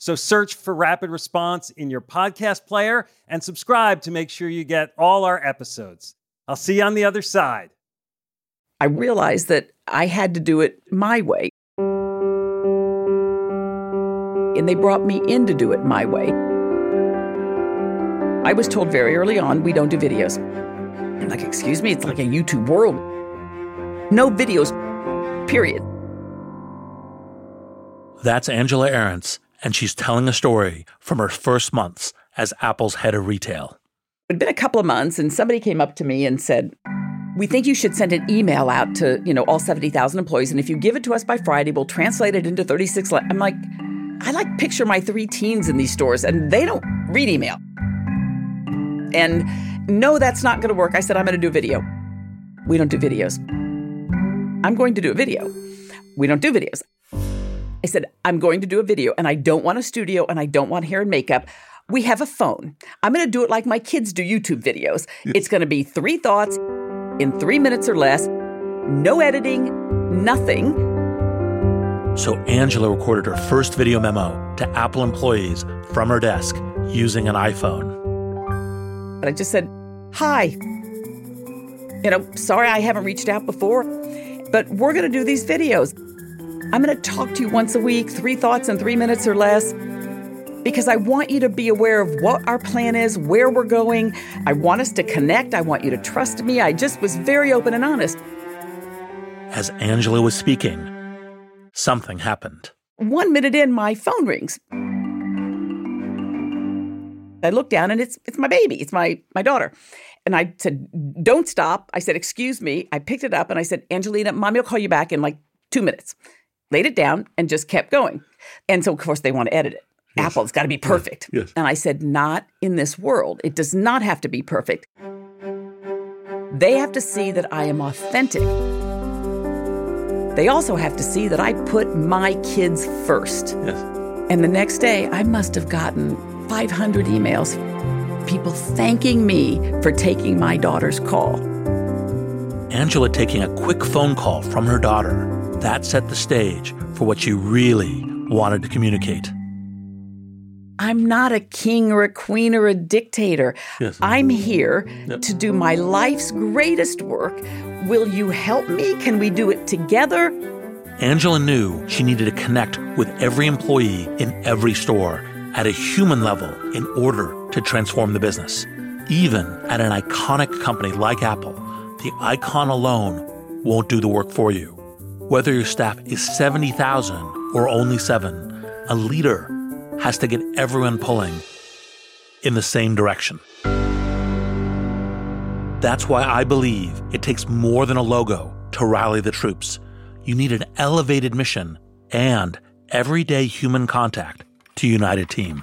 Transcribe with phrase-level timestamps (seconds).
[0.00, 4.62] So search for Rapid Response in your podcast player and subscribe to make sure you
[4.62, 6.14] get all our episodes.
[6.46, 7.70] I'll see you on the other side.
[8.80, 11.50] I realized that I had to do it my way.
[14.56, 16.30] And they brought me in to do it my way.
[18.48, 20.38] I was told very early on, we don't do videos.
[20.38, 22.94] I'm like, excuse me, it's like a YouTube world.
[24.12, 24.70] No videos,
[25.48, 25.82] period.
[28.22, 33.14] That's Angela Ahrendts and she's telling a story from her first months as Apple's head
[33.14, 33.78] of retail.
[34.28, 36.74] It'd been a couple of months, and somebody came up to me and said,
[37.36, 40.50] "We think you should send an email out to you know all seventy thousand employees,
[40.50, 43.10] and if you give it to us by Friday, we'll translate it into thirty six.
[43.10, 43.22] Le-.
[43.30, 43.54] I'm like,
[44.20, 47.56] I like picture my three teens in these stores, and they don't read email.
[49.14, 49.44] And
[49.88, 50.94] no, that's not going to work.
[50.94, 51.82] I said I'm going to do a video.
[52.66, 53.38] We don't do videos.
[54.62, 55.50] I'm going to do a video.
[56.18, 56.82] We don't do videos.
[57.84, 60.40] I said, I'm going to do a video and I don't want a studio and
[60.40, 61.46] I don't want hair and makeup.
[61.88, 62.76] We have a phone.
[63.02, 65.06] I'm going to do it like my kids do YouTube videos.
[65.24, 66.56] It's going to be three thoughts
[67.20, 70.74] in three minutes or less, no editing, nothing.
[72.16, 76.56] So Angela recorded her first video memo to Apple employees from her desk
[76.88, 77.94] using an iPhone.
[79.24, 79.68] I just said,
[80.14, 80.56] Hi.
[82.02, 83.84] You know, sorry I haven't reached out before,
[84.50, 86.07] but we're going to do these videos.
[86.70, 89.34] I'm going to talk to you once a week, three thoughts in three minutes or
[89.34, 89.72] less,
[90.64, 94.14] because I want you to be aware of what our plan is, where we're going.
[94.46, 95.54] I want us to connect.
[95.54, 96.60] I want you to trust me.
[96.60, 98.18] I just was very open and honest.
[99.48, 100.78] As Angela was speaking,
[101.72, 102.70] something happened.
[102.96, 104.60] One minute in, my phone rings.
[107.42, 108.78] I look down and it's it's my baby.
[108.78, 109.72] It's my my daughter.
[110.26, 110.86] And I said,
[111.22, 114.60] "Don't stop." I said, "Excuse me." I picked it up and I said, "Angelina, mommy
[114.60, 115.38] will call you back in like
[115.70, 116.14] 2 minutes."
[116.70, 118.22] Laid it down and just kept going.
[118.68, 119.84] And so, of course, they want to edit it.
[120.16, 120.26] Yes.
[120.26, 121.30] Apple, it's got to be perfect.
[121.32, 121.52] Yes.
[121.56, 123.40] And I said, not in this world.
[123.44, 124.86] It does not have to be perfect.
[126.52, 128.42] They have to see that I am authentic.
[130.34, 133.56] They also have to see that I put my kids first.
[133.64, 133.80] Yes.
[134.30, 136.16] And the next day, I must have gotten
[136.48, 137.56] 500 emails,
[138.26, 141.36] people thanking me for taking my daughter's call.
[142.72, 147.26] Angela taking a quick phone call from her daughter that set the stage for what
[147.26, 149.30] you really wanted to communicate.
[150.80, 153.54] I'm not a king or a queen or a dictator.
[153.80, 153.98] Yes.
[154.00, 155.20] I'm here yep.
[155.22, 157.36] to do my life's greatest work.
[157.86, 158.94] Will you help me?
[159.02, 160.30] Can we do it together?
[161.00, 166.22] Angela knew she needed to connect with every employee in every store at a human
[166.22, 168.64] level in order to transform the business.
[169.10, 171.54] Even at an iconic company like Apple,
[172.02, 173.24] the icon alone
[173.64, 174.77] won't do the work for you.
[175.28, 177.14] Whether your staff is 70,000
[177.54, 179.46] or only seven, a leader
[180.00, 181.42] has to get everyone pulling
[182.44, 183.38] in the same direction.
[185.82, 189.78] That's why I believe it takes more than a logo to rally the troops.
[190.24, 191.78] You need an elevated mission
[192.10, 192.58] and
[192.88, 194.44] everyday human contact
[194.76, 195.62] to unite a team.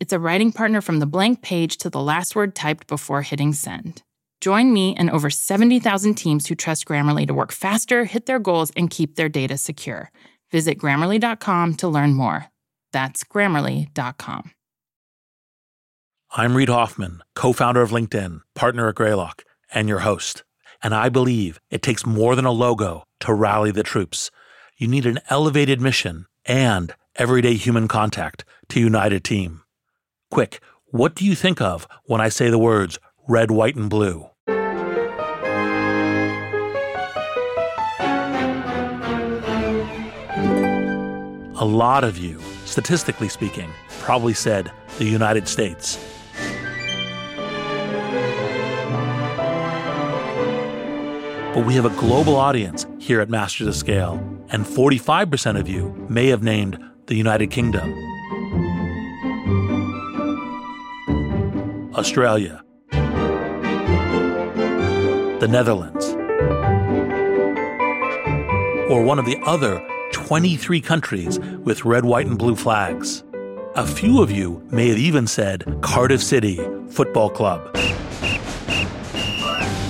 [0.00, 3.52] It's a writing partner from the blank page to the last word typed before hitting
[3.52, 4.02] send.
[4.40, 8.72] Join me and over 70,000 teams who trust Grammarly to work faster, hit their goals,
[8.74, 10.10] and keep their data secure.
[10.50, 12.46] Visit grammarly.com to learn more.
[12.92, 14.52] That's grammarly.com.
[16.32, 20.44] I'm Reid Hoffman, co founder of LinkedIn, partner at Greylock, and your host.
[20.82, 24.30] And I believe it takes more than a logo to rally the troops.
[24.78, 29.60] You need an elevated mission and everyday human contact to unite a team.
[30.40, 32.98] Quick, what do you think of when I say the words
[33.28, 34.26] red, white, and blue?
[41.58, 45.98] A lot of you, statistically speaking, probably said the United States.
[51.52, 54.14] But we have a global audience here at Masters of Scale,
[54.48, 58.09] and 45% of you may have named the United Kingdom,
[62.00, 62.64] Australia,
[65.38, 66.06] the Netherlands,
[68.90, 73.22] or one of the other 23 countries with red, white, and blue flags.
[73.74, 76.58] A few of you may have even said Cardiff City
[76.88, 77.70] Football Club.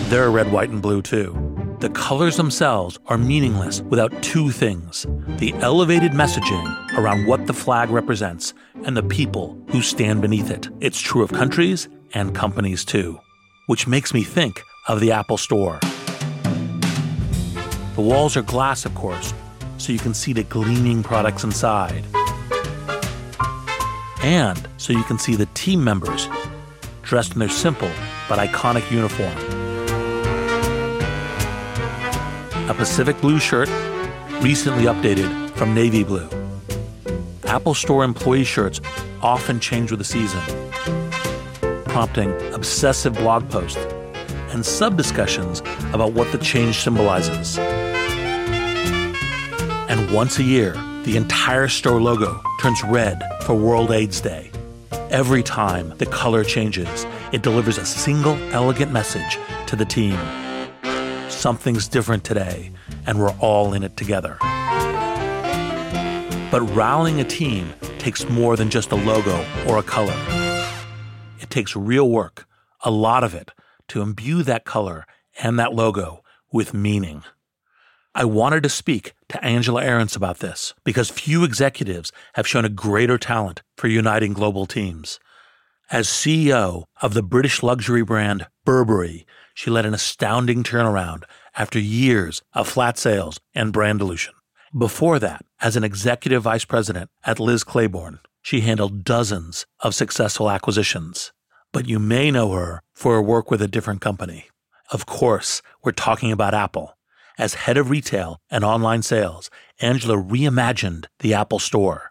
[0.08, 1.50] They're red, white, and blue too.
[1.78, 5.06] The colors themselves are meaningless without two things
[5.38, 8.52] the elevated messaging around what the flag represents
[8.84, 10.68] and the people who stand beneath it.
[10.80, 13.20] It's true of countries and companies too.
[13.66, 15.78] Which makes me think of the Apple Store.
[17.94, 19.34] The walls are glass, of course,
[19.78, 22.04] so you can see the gleaming products inside.
[24.22, 26.28] And so you can see the team members
[27.02, 27.90] dressed in their simple
[28.28, 29.36] but iconic uniform.
[32.68, 33.68] A Pacific blue shirt,
[34.40, 36.28] recently updated from navy blue.
[37.44, 38.80] Apple Store employee shirts
[39.22, 40.40] often change with the season,
[41.90, 43.84] prompting obsessive blog posts
[44.52, 45.60] and sub discussions
[45.92, 47.58] about what the change symbolizes.
[49.88, 50.72] And once a year,
[51.02, 54.52] the entire store logo turns red for World AIDS Day.
[55.10, 60.16] Every time the color changes, it delivers a single elegant message to the team.
[61.28, 62.70] Something's different today,
[63.06, 64.36] and we're all in it together.
[66.52, 70.14] But rallying a team takes more than just a logo or a color.
[71.50, 72.46] It takes real work,
[72.84, 73.50] a lot of it,
[73.88, 75.04] to imbue that color
[75.42, 77.24] and that logo with meaning.
[78.14, 82.68] I wanted to speak to Angela Ahrendts about this because few executives have shown a
[82.68, 85.18] greater talent for uniting global teams.
[85.90, 91.24] As CEO of the British luxury brand Burberry, she led an astounding turnaround
[91.56, 94.34] after years of flat sales and brand dilution.
[94.78, 100.48] Before that, as an executive vice president at Liz Claiborne, she handled dozens of successful
[100.48, 101.32] acquisitions.
[101.72, 104.48] But you may know her for her work with a different company.
[104.90, 106.96] Of course, we're talking about Apple.
[107.38, 109.50] As head of retail and online sales,
[109.80, 112.10] Angela reimagined the Apple Store.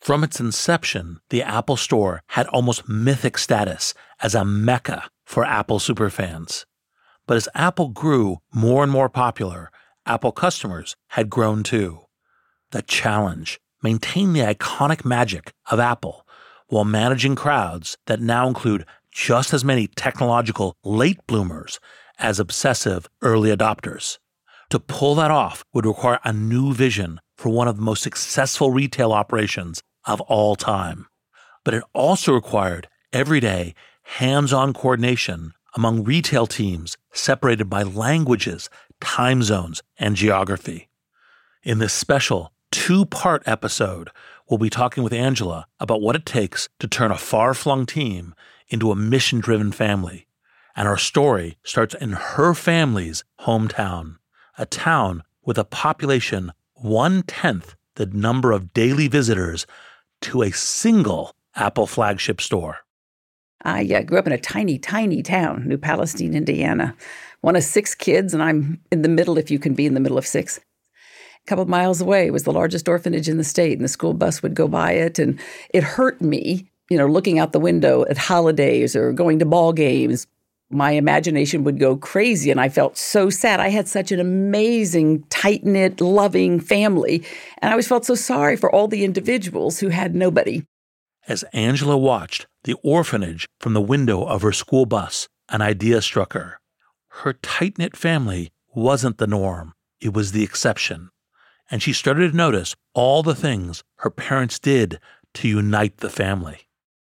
[0.00, 5.78] From its inception, the Apple Store had almost mythic status as a mecca for Apple
[5.78, 6.66] superfans.
[7.26, 9.70] But as Apple grew more and more popular,
[10.06, 12.00] Apple customers had grown too.
[12.70, 16.26] The challenge maintain the iconic magic of Apple
[16.68, 21.80] while managing crowds that now include just as many technological late bloomers
[22.18, 24.18] as obsessive early adopters.
[24.70, 28.70] To pull that off would require a new vision for one of the most successful
[28.70, 31.06] retail operations of all time.
[31.64, 39.42] But it also required everyday, hands on coordination among retail teams separated by languages, time
[39.42, 40.88] zones, and geography.
[41.62, 44.10] In this special two part episode,
[44.50, 48.34] we'll be talking with Angela about what it takes to turn a far flung team
[48.68, 50.26] into a mission driven family.
[50.74, 54.16] And our story starts in her family's hometown,
[54.58, 59.66] a town with a population one tenth the number of daily visitors
[60.22, 62.78] to a single Apple flagship store.
[63.62, 66.96] I uh, grew up in a tiny, tiny town, New Palestine, Indiana.
[67.42, 70.00] One of six kids, and I'm in the middle if you can be in the
[70.00, 70.60] middle of six.
[71.44, 74.14] A couple of miles away was the largest orphanage in the state, and the school
[74.14, 75.18] bus would go by it.
[75.18, 75.38] And
[75.74, 79.72] it hurt me, you know, looking out the window at holidays or going to ball
[79.72, 80.26] games.
[80.72, 83.58] My imagination would go crazy, and I felt so sad.
[83.58, 87.24] I had such an amazing, tight knit, loving family,
[87.58, 90.62] and I always felt so sorry for all the individuals who had nobody.
[91.26, 96.34] As Angela watched the orphanage from the window of her school bus, an idea struck
[96.34, 96.60] her.
[97.08, 99.72] Her tight knit family wasn't the norm.
[100.00, 101.10] it was the exception.
[101.70, 104.98] And she started to notice all the things her parents did
[105.34, 106.66] to unite the family.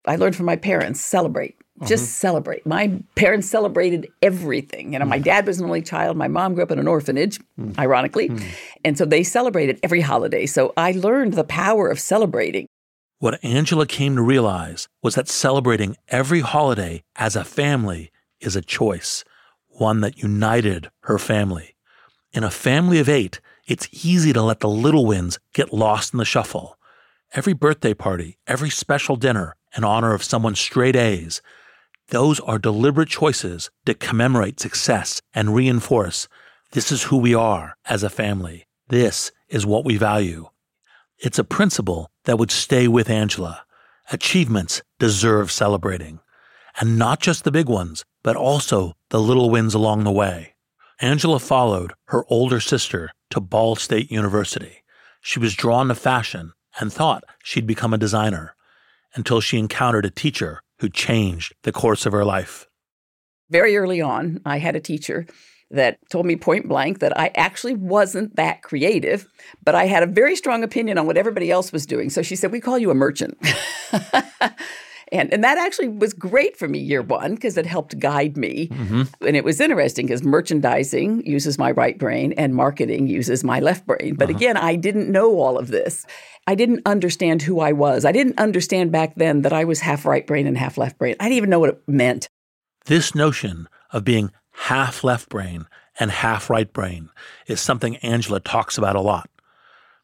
[0.06, 1.56] I learned from my parents celebrate.
[1.86, 2.10] Just mm-hmm.
[2.10, 2.66] celebrate.
[2.66, 4.92] My parents celebrated everything.
[4.92, 5.24] You know, my mm.
[5.24, 6.14] dad was an only child.
[6.14, 7.78] My mom grew up in an orphanage, mm.
[7.78, 8.28] ironically.
[8.28, 8.44] Mm.
[8.84, 10.44] And so they celebrated every holiday.
[10.44, 12.66] So I learned the power of celebrating.
[13.18, 18.62] What Angela came to realize was that celebrating every holiday as a family is a
[18.62, 19.24] choice,
[19.68, 21.76] one that united her family.
[22.32, 23.40] In a family of eight,
[23.70, 26.76] it's easy to let the little wins get lost in the shuffle.
[27.32, 31.40] Every birthday party, every special dinner in honor of someone's straight A's,
[32.08, 36.26] those are deliberate choices that commemorate success and reinforce
[36.72, 38.68] this is who we are as a family.
[38.88, 40.48] This is what we value.
[41.18, 43.62] It's a principle that would stay with Angela.
[44.12, 46.20] Achievements deserve celebrating.
[46.80, 50.54] And not just the big ones, but also the little wins along the way.
[51.00, 54.82] Angela followed her older sister to Ball State University.
[55.20, 58.54] She was drawn to fashion and thought she'd become a designer
[59.14, 62.66] until she encountered a teacher who changed the course of her life.
[63.50, 65.26] Very early on, I had a teacher
[65.70, 69.26] that told me point blank that I actually wasn't that creative,
[69.64, 72.10] but I had a very strong opinion on what everybody else was doing.
[72.10, 73.38] So she said, We call you a merchant.
[75.12, 78.68] And, and that actually was great for me year one because it helped guide me.
[78.68, 79.02] Mm-hmm.
[79.26, 83.86] And it was interesting because merchandising uses my right brain and marketing uses my left
[83.86, 84.14] brain.
[84.14, 84.36] But uh-huh.
[84.36, 86.06] again, I didn't know all of this.
[86.46, 88.04] I didn't understand who I was.
[88.04, 91.16] I didn't understand back then that I was half right brain and half left brain.
[91.20, 92.28] I didn't even know what it meant.
[92.86, 95.66] This notion of being half left brain
[95.98, 97.10] and half right brain
[97.46, 99.29] is something Angela talks about a lot.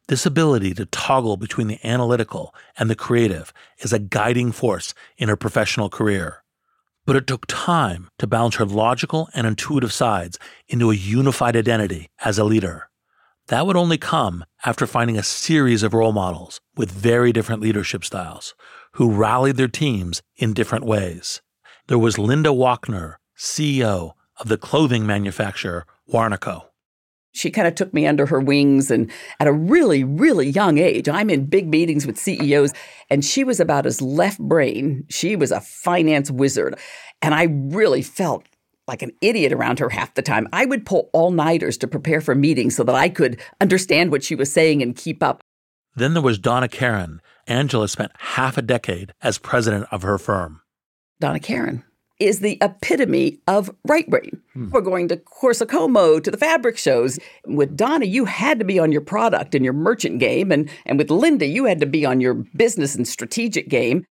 [0.09, 5.29] This ability to toggle between the analytical and the creative is a guiding force in
[5.29, 6.45] her professional career.
[7.07, 12.09] But it took time to balance her logical and intuitive sides into a unified identity
[12.25, 12.89] as a leader.
[13.49, 18.05] That would only come after finding a series of role models with very different leadership
[18.05, 18.55] styles
[18.93, 21.43] who rallied their teams in different ways.
[21.89, 26.67] There was Linda Wachner, CEO of the clothing manufacturer Warnaco
[27.37, 31.09] she kind of took me under her wings and at a really really young age
[31.09, 32.73] i'm in big meetings with ceos
[33.11, 36.79] and she was about as left brain she was a finance wizard
[37.23, 38.45] and i really felt
[38.89, 40.47] like an idiot around her half the time.
[40.53, 44.35] I would pull all-nighters to prepare for meetings so that i could understand what she
[44.35, 45.41] was saying and keep up.
[45.95, 47.21] Then there was donna Karan.
[47.47, 50.61] angela spent half a decade as president of her firm.
[51.21, 51.85] Donna karan
[52.19, 54.41] is the epitome of right brain.
[54.53, 54.71] Hmm.
[54.71, 57.19] We're going to Corso Como to the fabric shows.
[57.47, 60.51] With Donna, you had to be on your product and your merchant game.
[60.51, 64.05] And, and with Linda, you had to be on your business and strategic game.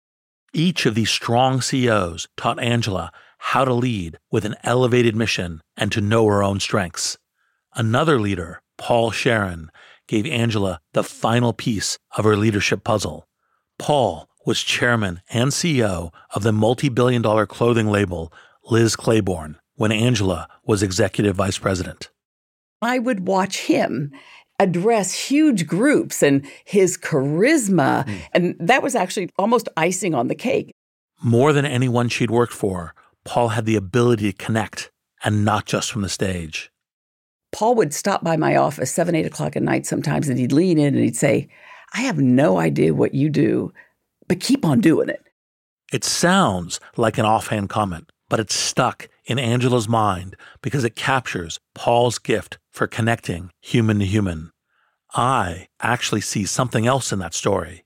[0.53, 5.91] Each of these strong CEOs taught Angela how to lead with an elevated mission and
[5.93, 7.19] to know her own strengths.
[7.75, 9.69] Another leader, Paul Charron,
[10.07, 13.27] gave Angela the final piece of her leadership puzzle.
[13.79, 18.33] Paul was chairman and CEO of the multi billion dollar clothing label
[18.71, 22.11] Liz Claiborne when Angela was executive vice president.
[22.81, 24.13] I would watch him
[24.59, 28.05] address huge groups and his charisma.
[28.05, 28.21] Mm.
[28.33, 30.73] And that was actually almost icing on the cake.
[31.23, 34.91] More than anyone she'd worked for, Paul had the ability to connect
[35.25, 36.71] and not just from the stage.
[37.53, 40.77] Paul would stop by my office seven, eight o'clock at night sometimes, and he'd lean
[40.77, 41.49] in and he'd say,
[41.95, 43.73] I have no idea what you do,
[44.29, 45.23] but keep on doing it.
[45.93, 51.61] It sounds like an offhand comment, but it's stuck in Angela's mind because it captures
[51.75, 54.51] Paul's gift for connecting human to human.
[55.15, 57.85] I actually see something else in that story.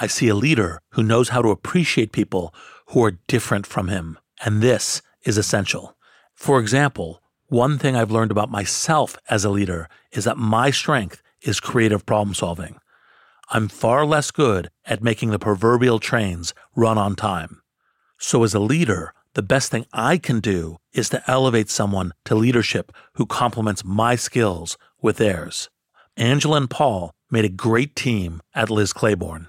[0.00, 2.54] I see a leader who knows how to appreciate people
[2.88, 5.96] who are different from him, and this is essential.
[6.34, 11.22] For example, one thing I've learned about myself as a leader is that my strength
[11.42, 12.78] is creative problem solving.
[13.50, 17.62] I'm far less good at making the proverbial trains run on time.
[18.18, 22.34] So, as a leader, the best thing I can do is to elevate someone to
[22.34, 25.70] leadership who complements my skills with theirs.
[26.18, 29.48] Angela and Paul made a great team at Liz Claiborne.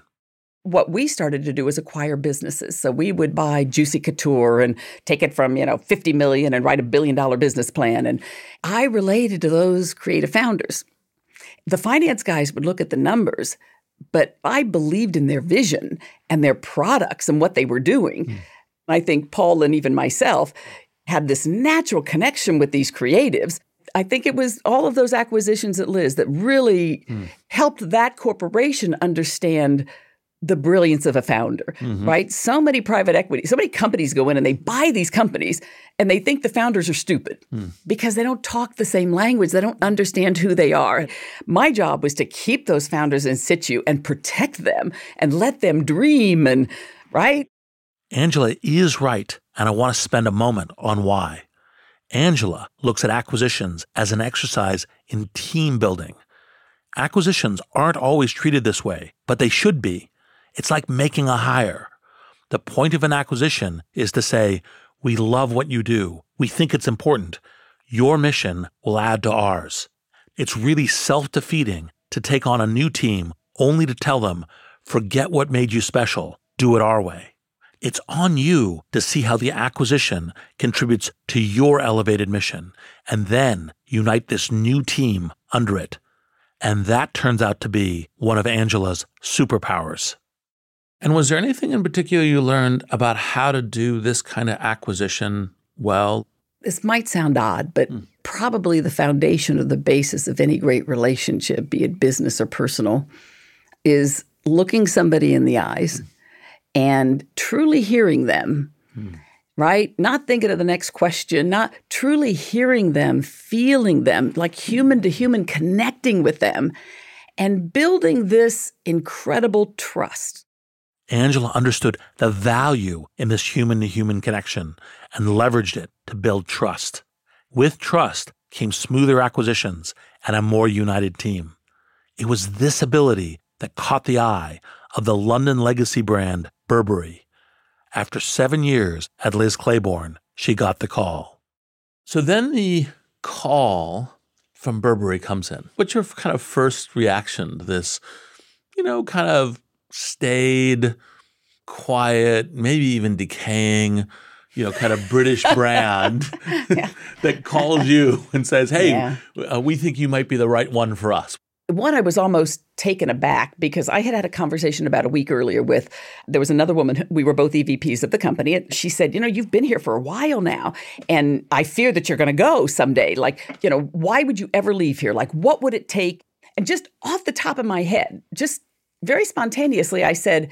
[0.62, 2.78] What we started to do was acquire businesses.
[2.78, 6.64] So we would buy Juicy Couture and take it from, you know, 50 million and
[6.64, 8.06] write a billion dollar business plan.
[8.06, 8.22] And
[8.64, 10.84] I related to those creative founders.
[11.66, 13.56] The finance guys would look at the numbers
[14.12, 18.26] but I believed in their vision and their products and what they were doing.
[18.26, 18.38] Mm.
[18.88, 20.52] I think Paul and even myself
[21.06, 23.60] had this natural connection with these creatives.
[23.94, 27.28] I think it was all of those acquisitions at Liz that really mm.
[27.48, 29.88] helped that corporation understand
[30.42, 32.08] the brilliance of a founder, mm-hmm.
[32.08, 32.32] right?
[32.32, 35.60] So many private equity, so many companies go in and they buy these companies
[35.98, 37.70] and they think the founders are stupid mm.
[37.86, 39.50] because they don't talk the same language.
[39.50, 41.06] They don't understand who they are.
[41.46, 45.84] My job was to keep those founders in situ and protect them and let them
[45.84, 46.70] dream and,
[47.12, 47.46] right?
[48.10, 49.38] Angela is right.
[49.56, 51.42] And I want to spend a moment on why.
[52.12, 56.14] Angela looks at acquisitions as an exercise in team building.
[56.96, 60.09] Acquisitions aren't always treated this way, but they should be.
[60.54, 61.88] It's like making a hire.
[62.50, 64.62] The point of an acquisition is to say,
[65.02, 66.22] We love what you do.
[66.38, 67.38] We think it's important.
[67.86, 69.88] Your mission will add to ours.
[70.36, 74.46] It's really self defeating to take on a new team only to tell them,
[74.84, 76.40] Forget what made you special.
[76.58, 77.34] Do it our way.
[77.80, 82.72] It's on you to see how the acquisition contributes to your elevated mission
[83.08, 85.98] and then unite this new team under it.
[86.60, 90.16] And that turns out to be one of Angela's superpowers.
[91.00, 94.58] And was there anything in particular you learned about how to do this kind of
[94.60, 96.26] acquisition well?
[96.62, 98.06] This might sound odd, but mm.
[98.22, 103.08] probably the foundation or the basis of any great relationship, be it business or personal,
[103.82, 106.00] is looking somebody in the eyes.
[106.00, 106.06] Mm
[106.74, 109.14] and truly hearing them, hmm.
[109.56, 109.94] right?
[109.98, 115.10] Not thinking of the next question, not truly hearing them, feeling them, like human to
[115.10, 116.72] human, connecting with them,
[117.36, 120.46] and building this incredible trust.
[121.10, 124.76] Angela understood the value in this human to human connection
[125.14, 127.02] and leveraged it to build trust.
[127.50, 129.94] With trust came smoother acquisitions
[130.26, 131.56] and a more united team.
[132.16, 134.60] It was this ability that caught the eye
[134.96, 137.26] of the London legacy brand Burberry.
[137.94, 141.40] After seven years at Liz Claiborne, she got the call.
[142.04, 142.86] So then the
[143.22, 144.20] call
[144.52, 145.70] from Burberry comes in.
[145.76, 148.00] What's your kind of first reaction to this,
[148.76, 150.96] you know, kind of staid,
[151.66, 154.06] quiet, maybe even decaying,
[154.54, 156.22] you know, kind of British brand
[157.22, 159.16] that calls you and says, hey, yeah.
[159.52, 161.36] uh, we think you might be the right one for us?
[161.72, 165.30] one, I was almost taken aback because I had had a conversation about a week
[165.30, 165.88] earlier with
[166.26, 167.06] there was another woman.
[167.10, 169.78] We were both EVPs of the company, and she said, "You know, you've been here
[169.78, 170.74] for a while now,
[171.08, 173.14] and I fear that you're going to go someday.
[173.14, 175.12] Like, you know, why would you ever leave here?
[175.12, 176.22] Like, what would it take?"
[176.56, 178.62] And just off the top of my head, just
[179.02, 180.50] very spontaneously, I said,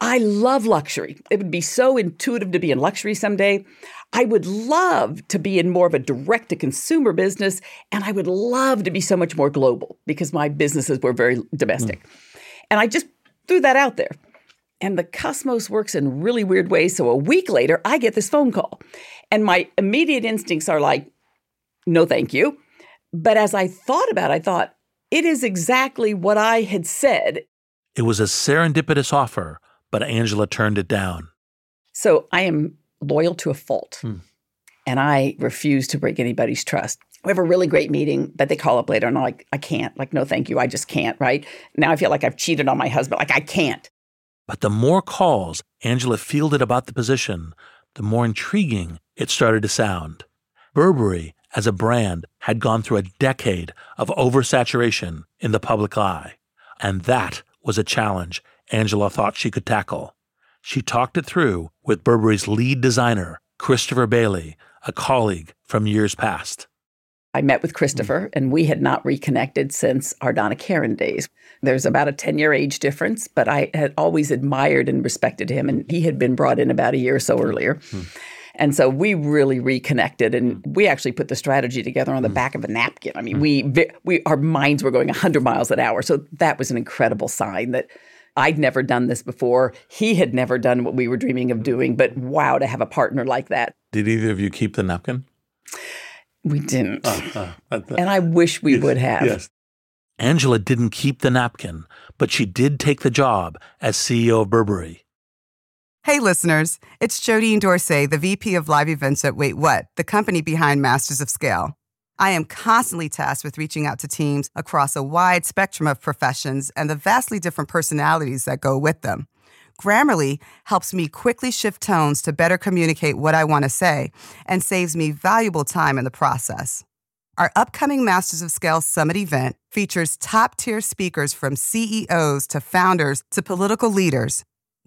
[0.00, 1.18] "I love luxury.
[1.30, 3.64] It would be so intuitive to be in luxury someday."
[4.12, 7.60] I would love to be in more of a direct to consumer business,
[7.92, 11.38] and I would love to be so much more global because my businesses were very
[11.54, 12.02] domestic.
[12.02, 12.10] Mm.
[12.72, 13.06] And I just
[13.46, 14.10] threw that out there.
[14.80, 16.96] And the cosmos works in really weird ways.
[16.96, 18.80] So a week later, I get this phone call.
[19.30, 21.06] And my immediate instincts are like,
[21.86, 22.58] no, thank you.
[23.12, 24.74] But as I thought about it, I thought,
[25.10, 27.40] it is exactly what I had said.
[27.96, 31.28] It was a serendipitous offer, but Angela turned it down.
[31.92, 33.98] So I am loyal to a fault.
[34.02, 34.16] Hmm.
[34.86, 36.98] And I refuse to break anybody's trust.
[37.24, 39.58] We have a really great meeting, but they call up later and I'm like, I
[39.58, 39.96] can't.
[39.98, 40.58] Like, no, thank you.
[40.58, 41.44] I just can't, right?
[41.76, 43.18] Now I feel like I've cheated on my husband.
[43.18, 43.90] Like, I can't.
[44.46, 47.54] But the more calls Angela fielded about the position,
[47.94, 50.24] the more intriguing it started to sound.
[50.74, 56.36] Burberry, as a brand, had gone through a decade of oversaturation in the public eye.
[56.80, 58.42] And that was a challenge
[58.72, 60.14] Angela thought she could tackle.
[60.62, 66.66] She talked it through with Burberry's lead designer, Christopher Bailey, a colleague from years past.
[67.32, 71.28] I met with Christopher, and we had not reconnected since our Donna Karan days.
[71.62, 75.68] There's about a 10 year age difference, but I had always admired and respected him,
[75.68, 77.78] and he had been brought in about a year or so earlier.
[77.90, 78.02] Hmm.
[78.54, 82.34] And so we really reconnected, and we actually put the strategy together on the hmm.
[82.34, 83.12] back of a napkin.
[83.14, 83.42] I mean, hmm.
[83.42, 83.72] we,
[84.04, 87.72] we our minds were going 100 miles an hour, so that was an incredible sign
[87.72, 87.88] that
[88.36, 89.74] I'd never done this before.
[89.88, 92.86] He had never done what we were dreaming of doing, but wow, to have a
[92.86, 93.74] partner like that.
[93.92, 95.24] Did either of you keep the napkin?
[96.44, 97.06] We didn't.
[97.06, 99.26] Uh, uh, and I wish we yes, would have.
[99.26, 99.50] Yes.
[100.18, 101.84] Angela didn't keep the napkin,
[102.18, 105.04] but she did take the job as CEO of Burberry.
[106.02, 110.40] Hey, listeners, it's Jodine Dorsey, the VP of Live Events at Wait What, the company
[110.40, 111.76] behind Masters of Scale.
[112.18, 116.72] I am constantly tasked with reaching out to teams across a wide spectrum of professions
[116.74, 119.28] and the vastly different personalities that go with them.
[119.78, 124.10] Grammarly helps me quickly shift tones to better communicate what I want to say
[124.46, 126.82] and saves me valuable time in the process.
[127.36, 133.22] Our upcoming Masters of Scale Summit event features top tier speakers from CEOs to founders
[133.32, 134.44] to political leaders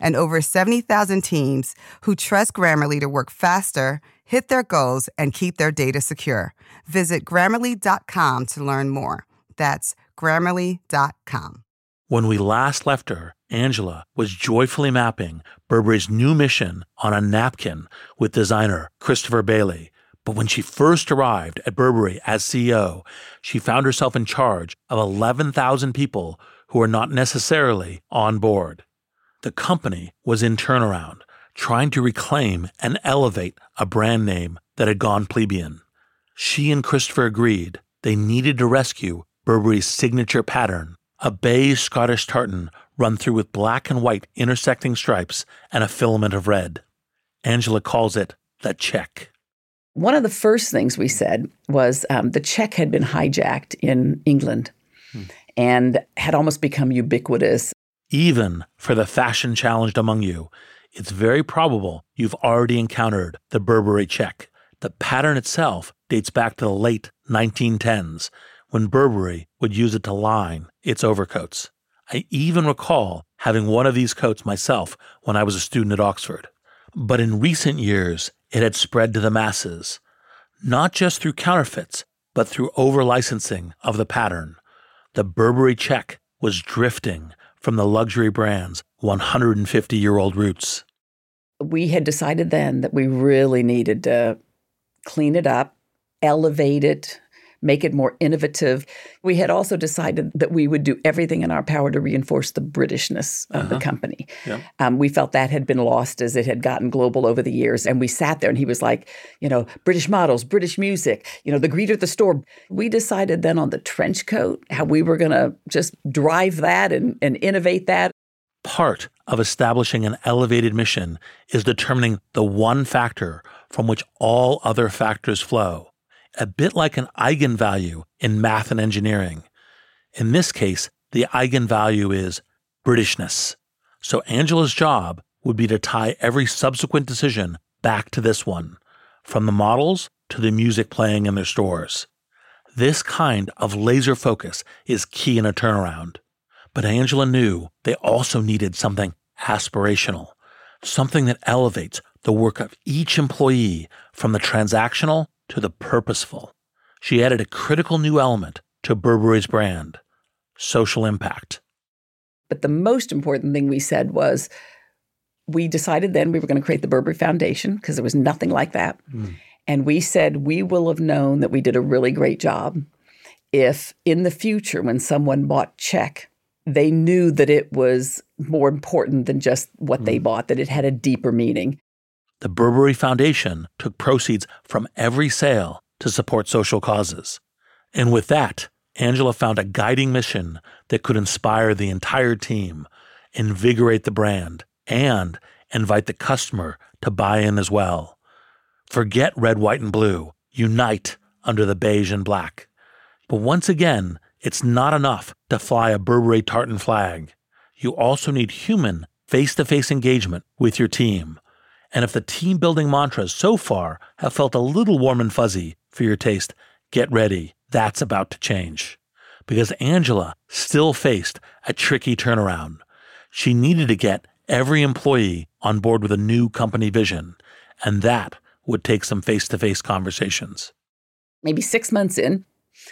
[0.00, 5.56] and over 70,000 teams who trust Grammarly to work faster, hit their goals, and keep
[5.56, 6.54] their data secure.
[6.86, 9.26] Visit grammarly.com to learn more.
[9.56, 11.62] That's grammarly.com.
[12.08, 17.88] When we last left her, Angela was joyfully mapping Burberry's new mission on a napkin
[18.18, 19.90] with designer Christopher Bailey.
[20.24, 23.02] But when she first arrived at Burberry as CEO,
[23.40, 28.84] she found herself in charge of 11,000 people who were not necessarily on board.
[29.42, 31.20] The company was in turnaround,
[31.54, 35.80] trying to reclaim and elevate a brand name that had gone plebeian.
[36.34, 42.70] She and Christopher agreed they needed to rescue Burberry's signature pattern, a beige Scottish tartan
[42.98, 46.82] run through with black and white intersecting stripes and a filament of red.
[47.44, 49.30] Angela calls it the check.
[49.94, 54.20] One of the first things we said was um, the check had been hijacked in
[54.26, 54.70] England
[55.12, 55.22] hmm.
[55.56, 57.72] and had almost become ubiquitous.
[58.10, 60.48] Even for the fashion challenged among you,
[60.92, 64.48] it's very probable you've already encountered the Burberry check.
[64.80, 68.30] The pattern itself dates back to the late 1910s
[68.68, 71.70] when Burberry would use it to line its overcoats.
[72.12, 76.00] I even recall having one of these coats myself when I was a student at
[76.00, 76.48] Oxford.
[76.94, 79.98] But in recent years, it had spread to the masses,
[80.62, 84.56] not just through counterfeits, but through over licensing of the pattern.
[85.14, 87.32] The Burberry check was drifting
[87.66, 90.84] from the luxury brand's 150 year old roots.
[91.60, 94.38] We had decided then that we really needed to
[95.04, 95.76] clean it up,
[96.22, 97.20] elevate it,
[97.62, 98.86] make it more innovative.
[99.22, 102.60] We had also decided that we would do everything in our power to reinforce the
[102.60, 103.74] Britishness of uh-huh.
[103.74, 104.26] the company.
[104.44, 104.60] Yeah.
[104.78, 107.86] Um, we felt that had been lost as it had gotten global over the years.
[107.86, 109.08] And we sat there and he was like,
[109.40, 112.42] you know, British models, British music, you know, the greeter at the store.
[112.70, 116.92] We decided then on the trench coat, how we were going to just drive that
[116.92, 118.12] and, and innovate that.
[118.62, 121.18] Part of establishing an elevated mission
[121.50, 125.90] is determining the one factor from which all other factors flow
[126.38, 129.42] a bit like an eigenvalue in math and engineering.
[130.14, 132.42] In this case, the eigenvalue is
[132.86, 133.56] Britishness.
[134.00, 138.76] So Angela's job would be to tie every subsequent decision back to this one,
[139.22, 142.06] from the models to the music playing in their stores.
[142.76, 146.16] This kind of laser focus is key in a turnaround.
[146.74, 150.32] But Angela knew they also needed something aspirational,
[150.82, 156.52] something that elevates the work of each employee from the transactional to the purposeful.
[157.00, 159.98] She added a critical new element to Burberry's brand
[160.58, 161.60] social impact.
[162.48, 164.48] But the most important thing we said was
[165.46, 168.50] we decided then we were going to create the Burberry Foundation because there was nothing
[168.50, 168.98] like that.
[169.12, 169.34] Mm.
[169.66, 172.82] And we said we will have known that we did a really great job
[173.52, 176.30] if in the future, when someone bought check,
[176.66, 180.04] they knew that it was more important than just what mm.
[180.04, 181.80] they bought, that it had a deeper meaning.
[182.40, 187.40] The Burberry Foundation took proceeds from every sale to support social causes.
[187.94, 192.86] And with that, Angela found a guiding mission that could inspire the entire team,
[193.32, 195.38] invigorate the brand, and
[195.72, 198.18] invite the customer to buy in as well.
[198.86, 200.32] Forget red, white, and blue.
[200.50, 202.68] Unite under the beige and black.
[203.28, 207.32] But once again, it's not enough to fly a Burberry tartan flag.
[207.76, 211.40] You also need human, face to face engagement with your team.
[211.96, 215.76] And if the team building mantras so far have felt a little warm and fuzzy
[215.88, 216.54] for your taste,
[216.90, 217.54] get ready.
[217.70, 218.98] That's about to change.
[219.46, 222.80] Because Angela still faced a tricky turnaround.
[223.30, 227.34] She needed to get every employee on board with a new company vision,
[227.82, 230.74] and that would take some face to face conversations.
[231.42, 232.44] Maybe six months in,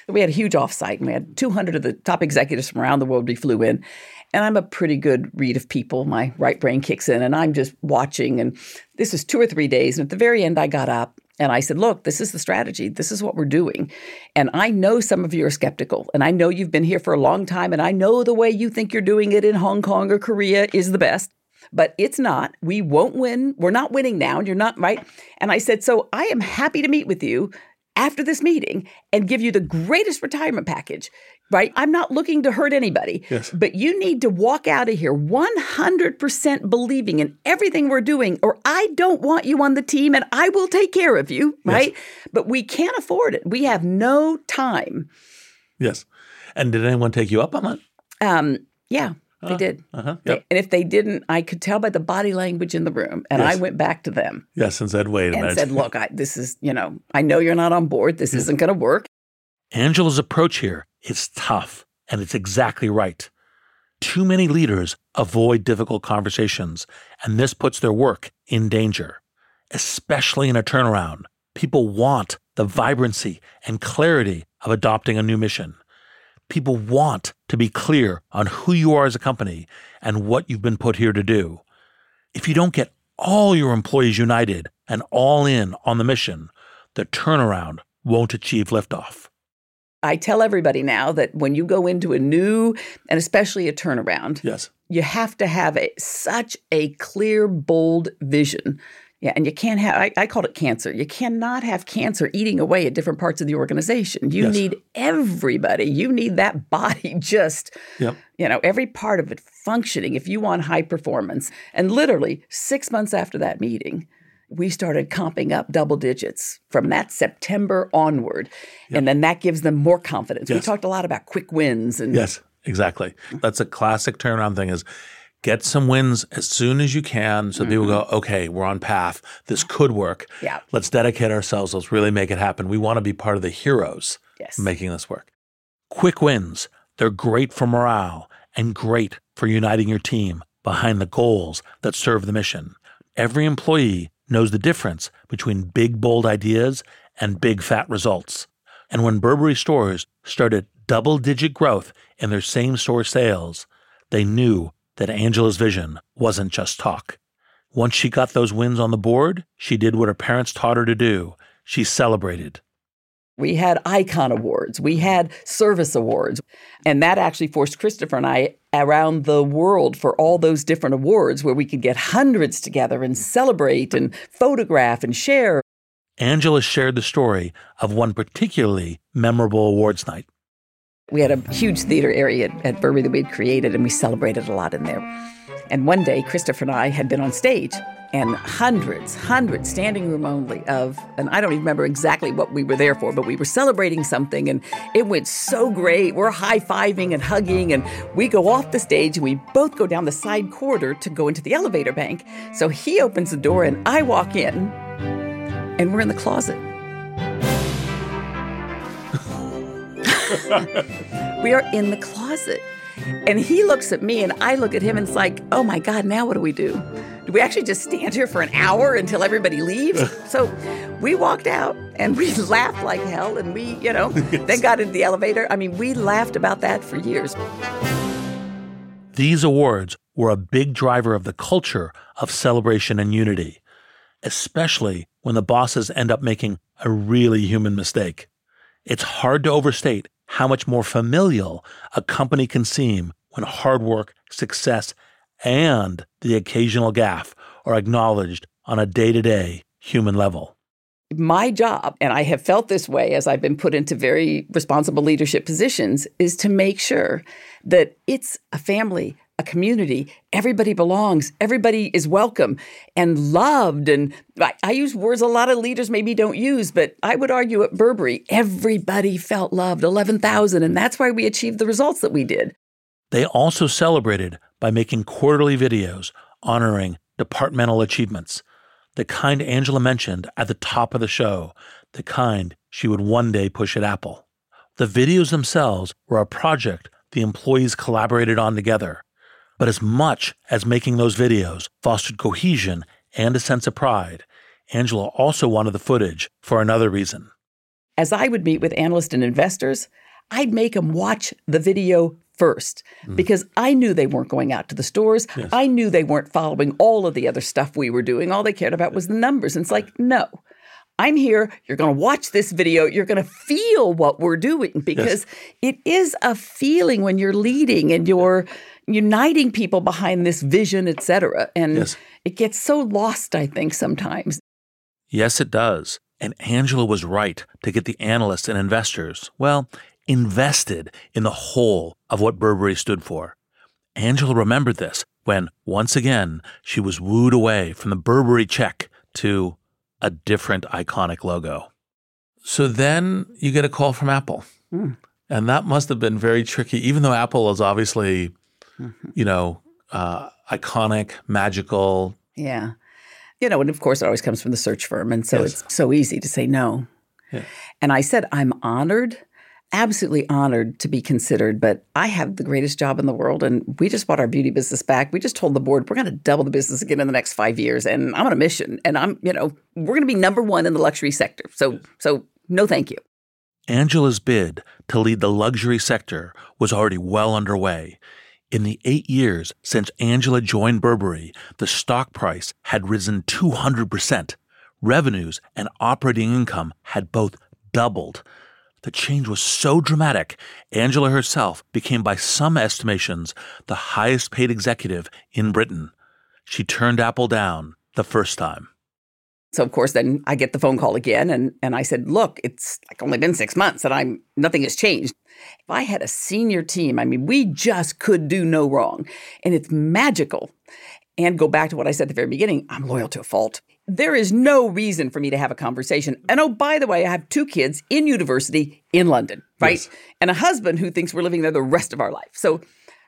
[0.09, 2.99] we had a huge offsite and we had 200 of the top executives from around
[2.99, 3.85] the world we flew in.
[4.33, 6.05] And I'm a pretty good read of people.
[6.05, 8.41] My right brain kicks in and I'm just watching.
[8.41, 8.59] And
[8.97, 9.99] this was two or three days.
[9.99, 12.39] And at the very end, I got up and I said, Look, this is the
[12.39, 12.89] strategy.
[12.89, 13.91] This is what we're doing.
[14.37, 16.11] And I know some of you are skeptical.
[16.15, 17.73] And I know you've been here for a long time.
[17.73, 20.69] And I know the way you think you're doing it in Hong Kong or Korea
[20.73, 21.31] is the best.
[21.73, 22.57] But it's not.
[22.63, 23.55] We won't win.
[23.59, 24.39] We're not winning now.
[24.39, 25.05] And you're not right.
[25.39, 27.51] And I said, So I am happy to meet with you
[27.97, 31.11] after this meeting and give you the greatest retirement package,
[31.51, 31.73] right?
[31.77, 33.51] I'm not looking to hurt anybody, yes.
[33.51, 38.59] but you need to walk out of here 100% believing in everything we're doing, or
[38.65, 41.93] I don't want you on the team and I will take care of you, right?
[41.93, 42.29] Yes.
[42.33, 43.43] But we can't afford it.
[43.47, 45.09] We have no time.
[45.79, 46.05] Yes.
[46.57, 47.79] And did anyone take you up on that?
[48.21, 49.15] Um, yeah.
[49.49, 49.85] They did.
[49.93, 50.17] Uh-huh.
[50.25, 53.25] They- and if they didn't, I could tell by the body language in the room.
[53.31, 55.59] And I went back to them Yes, and said, wait a and minute.
[55.59, 58.19] said, look, I, this is, you know, I know you're not on board.
[58.19, 59.07] This isn't going to work.
[59.73, 63.29] Angela's approach here is tough, and it's exactly right.
[64.01, 66.87] Too many leaders avoid difficult conversations,
[67.23, 69.21] and this puts their work in danger,
[69.71, 71.23] especially in a turnaround.
[71.55, 75.75] People want the vibrancy and clarity of adopting a new mission.
[76.49, 79.67] People want to be clear on who you are as a company
[80.03, 81.61] and what you've been put here to do.
[82.35, 86.51] If you don't get all your employees united and all in on the mission,
[86.95, 89.29] the turnaround won't achieve liftoff.
[90.03, 92.75] I tell everybody now that when you go into a new
[93.09, 94.69] and especially a turnaround, yes.
[94.91, 98.81] you have to have a, such a clear, bold vision.
[99.25, 100.93] Yeah, and you can't have, I, I called it cancer.
[100.93, 104.31] You cannot have cancer eating away at different parts of the organization.
[104.31, 104.55] You Yes.
[104.55, 105.85] need everybody.
[105.87, 108.17] You need that body just, Yep.
[108.37, 111.51] you know, every part of it functioning if you want high performance.
[111.73, 114.07] And literally six months after that meeting,
[114.51, 118.51] we started comping up double digits from that September onward.
[118.93, 120.51] And then that gives them more confidence.
[120.51, 123.15] We talked a lot about quick wins and Yes, exactly.
[123.41, 124.85] That's a classic turnaround thing is
[125.45, 128.11] get some wins as soon as you can so people mm-hmm.
[128.11, 129.21] go, okay, we're on path.
[129.45, 130.25] This could work.
[130.41, 130.61] Yeah.
[130.73, 131.75] Let's dedicate ourselves.
[131.75, 132.67] Let's really make it happen.
[132.67, 134.59] We want to be part of the heroes Yes.
[134.59, 135.31] making this work.
[135.91, 141.63] Quick wins, they're great for morale and great for uniting your team behind the goals
[141.83, 142.75] that serve the mission.
[143.15, 146.83] Every employee knows the difference between big, bold ideas
[147.21, 148.49] and big, fat results.
[148.91, 153.67] And when Burberry stores started double digit growth in their same store sales,
[154.11, 157.19] they knew that Angela's vision wasn't just talk.
[157.73, 160.85] Once she got those wins on the board, she did what her parents taught her
[160.85, 161.35] to do.
[161.65, 162.61] She celebrated.
[163.37, 164.81] We had icon awards.
[164.81, 166.41] We had service awards.
[166.87, 171.43] And that actually forced Christopher and I around the world for all those different awards
[171.43, 175.61] where we could get hundreds together and celebrate and photograph and share.
[176.19, 180.27] Angela shared the story of one particularly memorable awards night.
[181.11, 184.49] We had a huge theater area at, at Burberry that we'd created, and we celebrated
[184.49, 185.01] a lot in there.
[185.71, 187.75] And one day, Christopher and I had been on stage,
[188.15, 192.65] and hundreds, hundreds, standing room only of, and I don't even remember exactly what we
[192.65, 194.63] were there for, but we were celebrating something, and
[194.95, 196.15] it went so great.
[196.15, 199.87] We're high fiving and hugging, and we go off the stage, and we both go
[199.87, 202.25] down the side corridor to go into the elevator bank.
[202.55, 204.71] So he opens the door, and I walk in,
[205.79, 206.74] and we're in the closet.
[211.43, 212.61] we are in the closet.
[213.27, 215.79] And he looks at me and I look at him and it's like, oh my
[215.79, 216.81] God, now what do we do?
[217.27, 220.11] Do we actually just stand here for an hour until everybody leaves?
[220.31, 220.53] so
[221.01, 224.93] we walked out and we laughed like hell and we, you know, then got into
[224.93, 225.47] the elevator.
[225.51, 227.35] I mean, we laughed about that for years.
[229.15, 233.63] These awards were a big driver of the culture of celebration and unity,
[234.23, 238.29] especially when the bosses end up making a really human mistake.
[238.85, 244.15] It's hard to overstate how much more familial a company can seem when hard work,
[244.31, 244.95] success,
[245.45, 247.35] and the occasional gaffe
[247.65, 250.57] are acknowledged on a day to day human level.
[251.15, 255.03] My job, and I have felt this way as I've been put into very responsible
[255.03, 257.23] leadership positions, is to make sure
[257.65, 260.13] that it's a family, a community.
[260.33, 261.33] Everybody belongs.
[261.41, 262.57] Everybody is welcome
[262.95, 263.89] and loved.
[263.89, 267.31] And I, I, use words a lot of leaders maybe don't use, but I would
[267.31, 270.63] argue at Burberry, everybody felt loved, 11,000.
[270.63, 272.55] And that's why we achieved the results that we did.
[273.11, 278.43] They also celebrated by making quarterly videos honoring departmental achievements,
[278.95, 281.53] the kind Angela mentioned at the top of the show,
[281.93, 284.27] the kind she would one day push at Apple.
[284.77, 289.04] The videos themselves were a project the employees collaborated on together.
[289.59, 292.85] But as much as making those videos fostered cohesion
[293.17, 294.25] and a sense of pride,
[294.73, 297.31] Angela also wanted the footage for another reason.
[297.97, 299.89] As I would meet with analysts and investors,
[300.31, 303.15] I'd make them watch the video first mm.
[303.15, 305.27] because I knew they weren't going out to the stores.
[305.37, 305.51] Yes.
[305.53, 308.33] I knew they weren't following all of the other stuff we were doing.
[308.33, 309.55] All they cared about was the numbers.
[309.55, 310.27] And it's like, no,
[310.99, 311.53] I'm here.
[311.67, 312.87] You're going to watch this video.
[312.87, 315.27] You're going to feel what we're doing because
[315.63, 315.75] yes.
[315.75, 318.47] it is a feeling when you're leading and you're
[318.87, 321.51] uniting people behind this vision, et cetera.
[321.57, 321.97] And yes.
[322.25, 324.41] it gets so lost, I think, sometimes.
[325.09, 325.99] Yes, it does.
[326.21, 329.69] And Angela was right to get the analysts and investors, well,
[330.07, 333.37] invested in the whole of what Burberry stood for.
[333.97, 339.57] Angela remembered this when, once again, she was wooed away from the Burberry check to
[340.01, 341.73] a different iconic logo.
[342.43, 344.45] So then you get a call from Apple.
[344.71, 344.93] Hmm.
[345.31, 348.35] And that must have been very tricky, even though Apple is obviously
[348.81, 349.11] Mm-hmm.
[349.15, 349.61] you know,
[349.93, 352.15] uh, iconic, magical.
[352.37, 352.73] Yeah.
[353.41, 355.13] You know, and of course, it always comes from the search firm.
[355.13, 355.63] And so Yes.
[355.63, 356.87] it's so easy to say no.
[357.33, 357.43] Yeah.
[357.81, 359.17] And I said, I'm honored,
[359.73, 363.43] absolutely honored to be considered, but I have the greatest job in the world.
[363.43, 365.13] And we just bought our beauty business back.
[365.13, 367.33] We just told the board we're going to double the business again in the next
[367.35, 367.87] five years.
[367.87, 368.79] And I'm on a mission.
[368.85, 371.45] And I'm, you know, we're going to be number one in the luxury sector.
[371.55, 372.99] So, so no, thank you.
[373.67, 377.99] Angela's bid to lead the luxury sector was already well underway.
[378.55, 384.37] In the eight years since Angela joined Burberry, the stock price had risen 200%.
[384.81, 387.35] Revenues and operating income had both
[387.73, 388.23] doubled.
[388.83, 390.39] The change was so dramatic,
[390.71, 393.35] Angela herself became, by some estimations,
[393.67, 395.91] the highest paid executive in Britain.
[396.45, 398.69] She turned Apple down the first time.
[399.55, 402.41] So of course, then I get the phone call again, and and I said, "Look,
[402.43, 405.15] it's like only been six months, and I'm nothing has changed.
[405.61, 409.07] If I had a senior team, I mean, we just could do no wrong,
[409.43, 410.51] and it's magical."
[411.17, 413.25] And go back to what I said at the very beginning: I'm loyal to a
[413.25, 413.61] fault.
[413.87, 416.17] There is no reason for me to have a conversation.
[416.29, 419.89] And oh, by the way, I have two kids in university in London, right?
[420.21, 422.31] And a husband who thinks we're living there the rest of our life.
[422.33, 422.63] So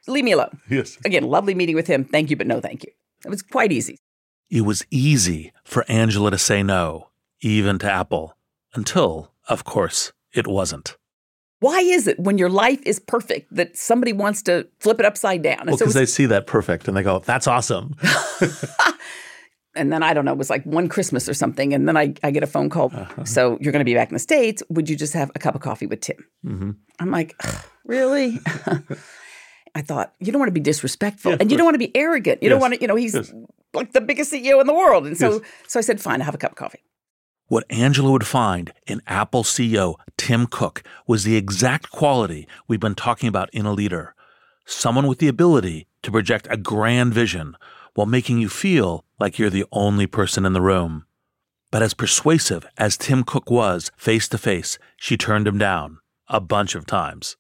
[0.07, 0.61] leave me alone.
[0.71, 0.99] Yes.
[1.05, 2.05] Again, lovely meeting with him.
[2.05, 2.93] Thank you, but no, thank you.
[3.25, 3.99] It was quite easy.
[4.51, 7.09] It was easy for Angela to say no,
[7.41, 8.37] even to Apple,
[8.75, 10.97] until, of course, it wasn't.
[11.61, 15.43] Why is it when your life is perfect that somebody wants to flip it upside
[15.43, 15.61] down?
[15.61, 17.97] And Well, so because it's- they see that perfect and they go, "That's awesome."
[19.75, 21.73] and then I don't know, it was like one Christmas or something.
[21.75, 22.93] And then I, I get a phone call.
[23.25, 24.63] So you're going to be back in the States.
[24.69, 26.25] Would you just have a cup of coffee with Tim?
[26.43, 27.35] hmm I'm like,
[27.85, 28.39] really?
[29.75, 32.43] I thought, you don't want to be disrespectful and you don't want to be arrogant.
[32.43, 33.33] You don't want to, you know, he's Yes.
[33.77, 35.07] Like the biggest CEO in the world.
[35.07, 35.41] And so, Yes.
[35.69, 36.83] so I said, fine, I'll have a cup of coffee.
[37.49, 42.97] What Angela would find in Apple CEO Tim Cook was the exact quality we've been
[42.97, 44.15] talking about in a leader
[44.69, 47.57] someone with the ability to project a grand vision
[47.95, 51.07] while making you feel like you're the only person in the room.
[51.71, 56.41] But as persuasive as Tim Cook was face to face, she turned him down a
[56.41, 57.37] bunch of times.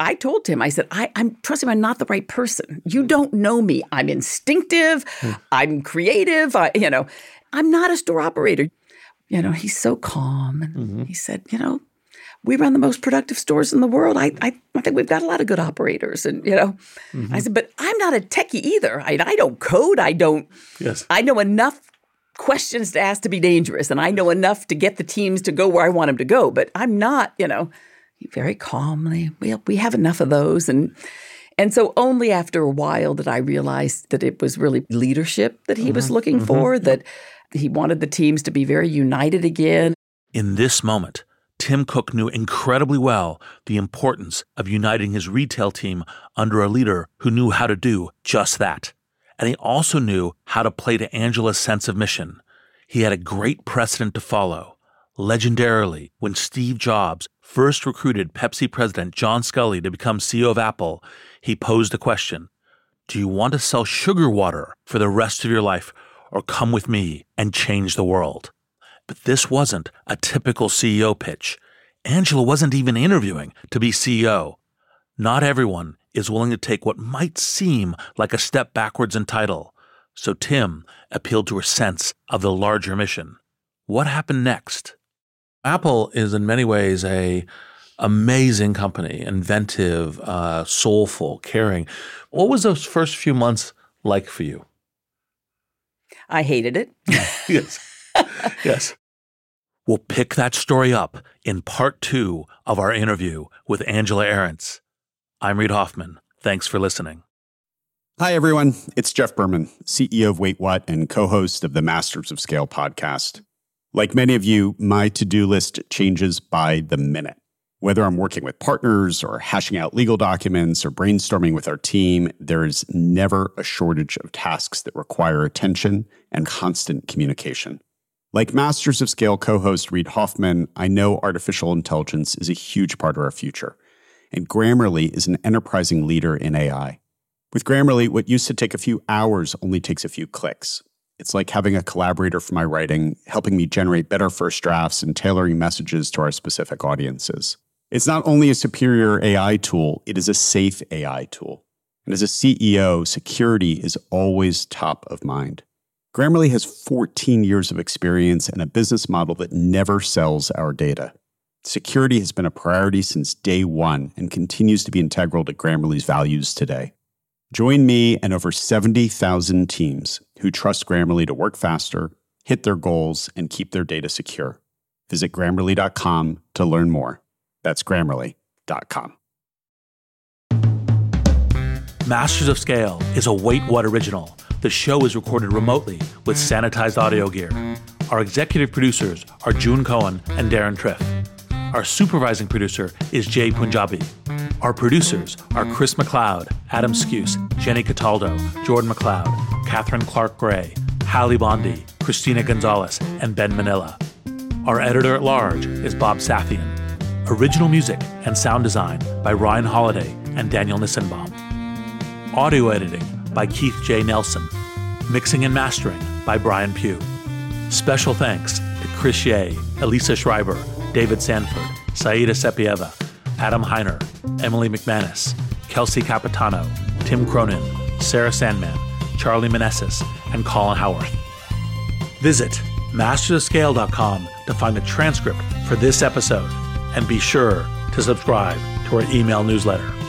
[0.00, 2.82] I told him, I said, I, I'm trust me, I'm not the right person.
[2.86, 3.06] You hmm.
[3.06, 3.82] don't know me.
[3.92, 5.04] I'm instinctive.
[5.20, 5.32] Hmm.
[5.52, 6.56] I'm creative.
[6.56, 7.06] I, you know,
[7.52, 8.70] I'm not a store operator.
[9.28, 10.62] You know, he's so calm.
[10.62, 11.02] And mm-hmm.
[11.04, 11.80] he said, you know,
[12.42, 14.16] we run the most productive stores in the world.
[14.16, 16.26] I, I, I think we've got a lot of good operators.
[16.26, 16.76] And, you know,
[17.12, 17.38] I mm-hmm.
[17.38, 19.00] said, but I'm not a techie either.
[19.00, 20.00] I, I don't code.
[20.00, 20.48] I don't,
[20.80, 21.06] Yes.
[21.10, 21.80] I know enough
[22.38, 23.90] questions to ask to be dangerous.
[23.90, 26.24] And I know enough to get the teams to go where I want them to
[26.24, 26.50] go.
[26.50, 27.70] But I'm not, you know,
[28.32, 29.30] very calmly.
[29.40, 30.94] We we have enough of those, and
[31.58, 35.78] and so only after a while did I realize that it was really leadership that
[35.78, 36.14] he was mm-hmm.
[36.14, 36.46] looking mm-hmm.
[36.46, 36.78] for.
[36.78, 37.02] That
[37.52, 39.94] he wanted the teams to be very united again.
[40.32, 41.24] In this moment,
[41.58, 46.04] Tim Cook knew incredibly well the importance of uniting his retail team
[46.36, 48.92] under a leader who knew how to do just that.
[49.38, 52.40] And he also knew how to play to Angela's sense of mission.
[52.86, 54.76] He had a great precedent to follow.
[55.18, 61.02] Legendarily, when Steve Jobs first recruited Pepsi president John Sculley to become CEO of Apple,
[61.40, 62.48] he posed a question
[63.08, 65.92] Do you want to sell sugar water for the rest of your life
[66.30, 68.52] or come with me and change the world?
[69.08, 71.58] But this wasn't a typical CEO pitch.
[72.04, 74.54] Angela wasn't even interviewing to be CEO.
[75.18, 79.74] Not everyone is willing to take what might seem like a step backwards in title.
[80.14, 83.38] So Tim appealed to her sense of the larger mission.
[83.86, 84.94] What happened next?
[85.64, 87.44] Apple is in many ways a
[87.98, 91.86] amazing company, inventive, uh, soulful, caring.
[92.30, 94.64] What was those first few months like for you?
[96.28, 96.90] I hated it.
[97.48, 97.78] yes.
[98.64, 98.96] Yes.
[99.86, 104.80] We'll pick that story up in part two of our interview with Angela Ahrendts.
[105.40, 106.20] I'm Reid Hoffman.
[106.40, 107.22] Thanks for listening.
[108.18, 108.74] Hi, everyone.
[108.96, 112.66] It's Jeff Berman, CEO of Wait What and co host of the Masters of Scale
[112.66, 113.42] podcast.
[113.92, 117.36] Like many of you, my to do list changes by the minute.
[117.80, 122.30] Whether I'm working with partners or hashing out legal documents or brainstorming with our team,
[122.38, 127.80] there is never a shortage of tasks that require attention and constant communication.
[128.32, 132.96] Like Masters of Scale co host Reid Hoffman, I know artificial intelligence is a huge
[132.96, 133.76] part of our future,
[134.30, 137.00] and Grammarly is an enterprising leader in AI.
[137.52, 140.80] With Grammarly, what used to take a few hours only takes a few clicks.
[141.20, 145.14] It's like having a collaborator for my writing, helping me generate better first drafts and
[145.14, 147.58] tailoring messages to our specific audiences.
[147.90, 151.66] It's not only a superior AI tool, it is a safe AI tool.
[152.06, 155.62] And as a CEO, security is always top of mind.
[156.16, 161.12] Grammarly has 14 years of experience and a business model that never sells our data.
[161.64, 166.04] Security has been a priority since day one and continues to be integral to Grammarly's
[166.04, 166.94] values today.
[167.52, 172.12] Join me and over 70,000 teams who trust Grammarly to work faster,
[172.44, 174.60] hit their goals, and keep their data secure.
[175.10, 177.22] Visit grammarly.com to learn more.
[177.64, 179.16] That's grammarly.com.
[182.06, 184.36] Masters of Scale is a Wait What original.
[184.62, 187.50] The show is recorded remotely with sanitized audio gear.
[188.10, 191.00] Our executive producers are June Cohen and Deron Triff.
[191.74, 194.00] Our supervising producer is Jay Punjabi.
[194.62, 199.24] Our producers are Chris McLeod, Adam Skuse, Jenny Cataldo, Jordan McLeod,
[199.66, 203.98] Catherine Clark Gray, Hallie Bondi, Christina Gonzalez, and Ben Manila.
[204.66, 206.76] Our editor at large is Bob Safian.
[207.30, 211.32] Original music and sound design by Ryan Holladay and Daniel Nissenbaum.
[212.34, 214.02] Audio editing by Keith J.
[214.02, 214.46] Nelson.
[215.10, 217.00] Mixing and mastering by Brian Pugh.
[217.70, 222.92] Special thanks to Chris Ye, Elisa Schreiber, David Sanford, Saida Sepieva,
[223.40, 223.98] Adam Heiner,
[224.44, 225.34] Emily McManus,
[225.68, 226.70] Kelsey Capitano,
[227.00, 227.62] Tim Cronin,
[228.00, 228.78] Sarah Sandman,
[229.18, 230.02] Charlie Manessis,
[230.34, 231.10] and Colin Howarth.
[232.20, 232.52] Visit
[232.92, 236.50] mastersofscale.com to find the transcript for this episode
[236.94, 239.99] and be sure to subscribe to our email newsletter.